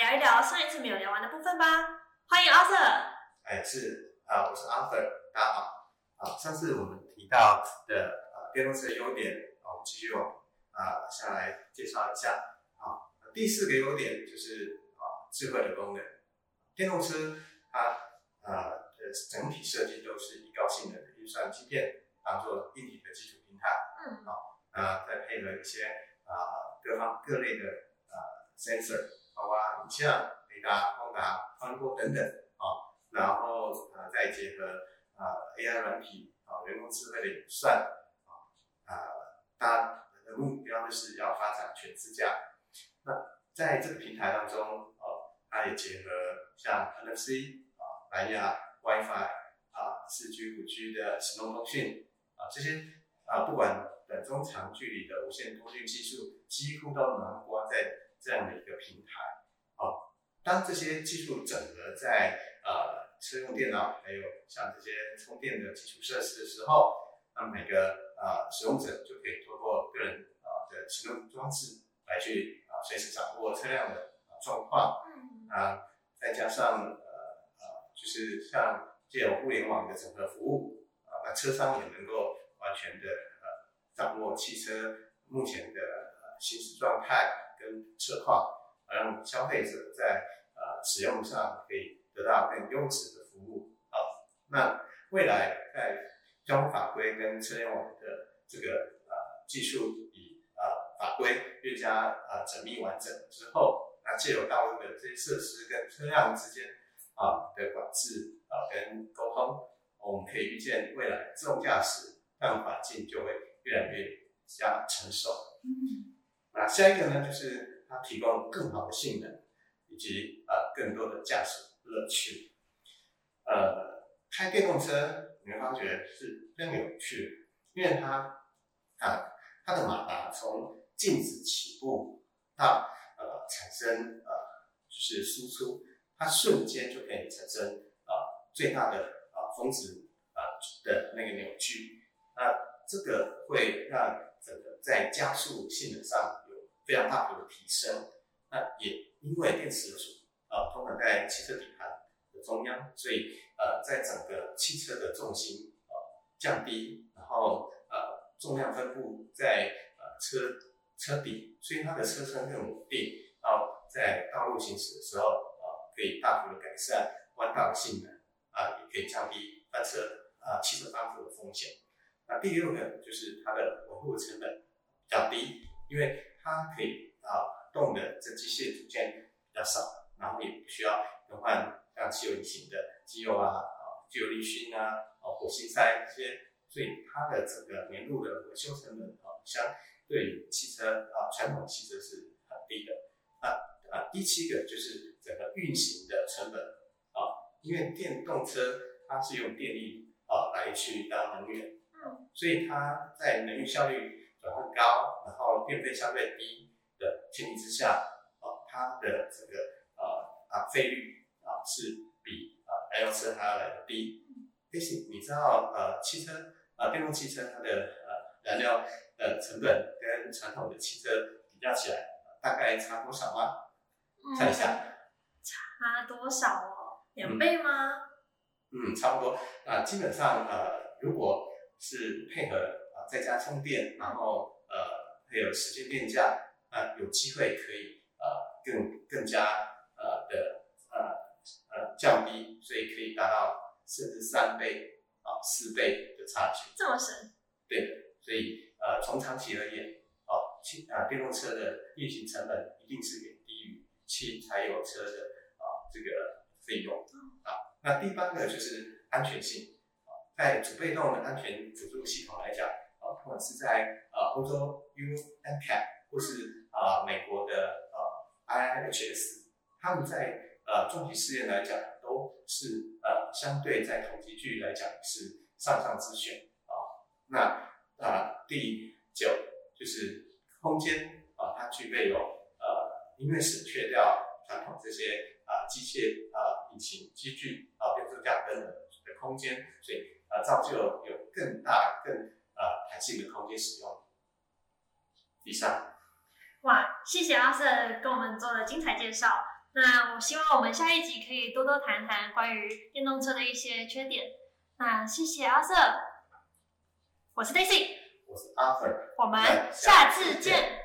[0.00, 1.64] 聊一聊上一次没有聊完的部分吧。
[2.26, 3.12] 欢迎 Arthur。
[3.42, 5.92] 哎，是啊，我是 Arthur，大家好。
[6.16, 7.94] 啊，上次我们提到的
[8.32, 10.24] 呃电动车的优点，啊，我们继续往
[10.72, 12.32] 啊下来介绍一下。
[12.80, 12.96] 啊，
[13.34, 16.02] 第四个优点就是啊智慧的功能。
[16.74, 17.36] 电动车
[17.70, 17.78] 它
[18.40, 21.92] 啊的整体设计都是以高性能的运算芯片
[22.24, 23.68] 当做硬体的基础平台。
[24.06, 24.24] 嗯。
[24.24, 25.84] 好，那再配合一些
[26.24, 26.32] 啊
[26.82, 27.89] 各方各类的呃
[28.60, 34.66] sensor，包括影像、雷达、光达、光波等等啊，然后呃再结合
[35.16, 37.80] 啊 AI 软体啊人工智慧的演算
[38.28, 38.32] 啊
[38.84, 38.92] 啊，
[39.58, 42.36] 它的目标就是要发展全自驾。
[43.04, 43.14] 那
[43.54, 46.10] 在这个平台当中，哦，它也结合
[46.56, 49.24] 像 NFC 啊、蓝牙、WiFi
[49.72, 52.84] 啊、四 G、五 G 的行动通讯啊这些
[53.24, 59.12] 啊，不管短、中、长距离的无线通讯技术，几乎都囊括在这样的一个平台。
[59.76, 66.94] 好，当这些技术整合在呃车用电脑，还有像这些充电的基础设施的时候，
[67.34, 75.02] 那每个呃使用者就可以通过个人啊的行动装置来去啊随时掌握车辆的啊状况。
[75.08, 75.48] 嗯。
[75.50, 75.82] 啊，
[76.20, 77.64] 再加上呃呃，
[77.96, 84.96] 就是像借有互联网的整合服务啊，那车商也能够完全的呃掌握汽车
[85.26, 88.56] 目前的呃行驶状态跟策划。
[88.92, 93.78] 让消费者在呃使用上可以得到更优质的服务。
[93.88, 95.96] 好，那未来在
[96.44, 98.66] 交通法规跟车联网的这个
[99.06, 106.64] 呃技术与呃法规越加呃缜密完整之后，那借由道路的这些设施跟车辆之间
[107.14, 113.30] 啊的管制啊跟沟通，我们可以预见未来自动驾驶这样环境就会
[113.62, 114.04] 越来越
[114.48, 115.30] 加成熟。
[115.62, 116.18] 嗯。
[116.52, 117.68] 那下一个呢就是。
[117.92, 119.42] 它提供更好的性能，
[119.88, 122.54] 以及呃更多的驾驶乐趣。
[123.42, 128.46] 呃，开电动车你会发觉是非常有趣，因为它
[128.98, 129.26] 啊
[129.66, 132.24] 它的马达从静止起步
[132.56, 132.88] 到
[133.18, 134.30] 呃产生呃
[134.88, 135.82] 就是输出，
[136.16, 137.66] 它瞬间就可以产生
[138.06, 138.14] 呃
[138.54, 142.04] 最大的啊峰值啊的那个扭矩。
[142.36, 142.52] 那
[142.90, 146.50] 这个会让整个在加速性能上有。
[146.86, 148.10] 非常大幅的提升，
[148.50, 151.86] 那也因为电池组呃通常在汽车底盘
[152.32, 155.94] 的中央，所以呃在整个汽车的重心呃
[156.36, 160.58] 降低，然后呃重量分布在呃车
[160.98, 168.10] 车底，所以它的车身更稳定，然后在道路行驶的时候呃可以大幅的改善弯道的性能
[168.50, 170.00] 啊，也可以降低翻车
[170.40, 171.70] 啊汽车翻覆的风险。
[172.30, 177.42] 那第六个就是它的维护成本比较低，因为它可以啊
[177.74, 179.80] 动的这机械组件比较少，
[180.16, 186.38] 然后也不需要更换像汽油引擎的机油啊、啊机油滤芯啊、啊火星塞这些，
[186.68, 189.74] 所以它的整个年度的维修成本啊，相
[190.06, 192.94] 对于汽车啊传统汽车是很低的。
[193.42, 193.48] 那
[193.90, 196.62] 啊第七个就是整个运行的成本
[197.10, 201.79] 啊，因为电动车它是用电力啊来去当能源，
[202.34, 204.18] 所以它在能源效率。
[204.42, 208.02] 转换高，然后电费相对低的前提之下，
[208.40, 209.52] 哦，它的这个
[209.98, 214.24] 呃啊费率啊是比啊燃油车还要来的低。
[214.72, 216.32] 但是你知道呃汽车
[216.76, 218.82] 啊电动汽车它的呃燃料
[219.18, 221.10] 的成本跟传统的汽车
[221.52, 221.98] 比较起来，
[222.40, 223.54] 大概差多少吗？
[224.38, 224.64] 猜一下。
[225.44, 227.04] 差多少哦？
[227.12, 227.92] 两倍吗？
[228.72, 229.38] 嗯，差不多。
[229.66, 231.49] 啊，基本上呃如果
[231.80, 232.56] 是配合
[232.94, 233.08] 啊。
[233.10, 234.76] 在家充电，然后呃
[235.26, 236.38] 还有时间电价，
[236.70, 239.44] 那有机会可以呃更更加
[239.96, 240.98] 呃的呃
[241.70, 246.70] 呃降低，所以可以达到甚至三倍啊四倍的差距。
[246.76, 247.32] 这么神？
[247.66, 255.18] 对的，所以呃从长期而言，哦汽啊电动车的运行成本一定是远低于汽柴油车的
[255.56, 257.04] 啊这个费用
[257.42, 257.74] 啊。
[257.82, 259.79] 那第八个就是安全性啊，
[260.40, 262.66] 在主被动的安全辅助系统来讲。
[262.66, 265.68] 啊不管是在呃欧洲 U N C A P
[266.10, 267.54] 或是啊美国的
[267.92, 267.98] 呃
[268.46, 269.50] I I H S，
[269.82, 276.72] 他们在呃重疾试验来讲，都是呃相对在统计距来讲是上上之选啊。
[277.28, 279.28] 那啊第九
[279.78, 280.24] 就是
[280.62, 281.04] 空间
[281.36, 294.02] 啊，它具备有呃因为省却掉传统这些啊机械啊引擎机具啊变速架等等的空间，所以呃造就有更大更呃，弹性的空间使用。
[295.44, 295.94] 以上。
[296.62, 297.64] 哇，谢谢阿瑟
[298.02, 299.28] 跟我们做的精彩介绍。
[299.72, 304.26] 那我希望我们下一集可以多多谈谈关于电动车的一些缺点。
[304.76, 305.74] 那谢谢阿瑟，
[307.34, 307.96] 我是 Daisy，
[308.26, 310.79] 我是 Arthur，我们下次见。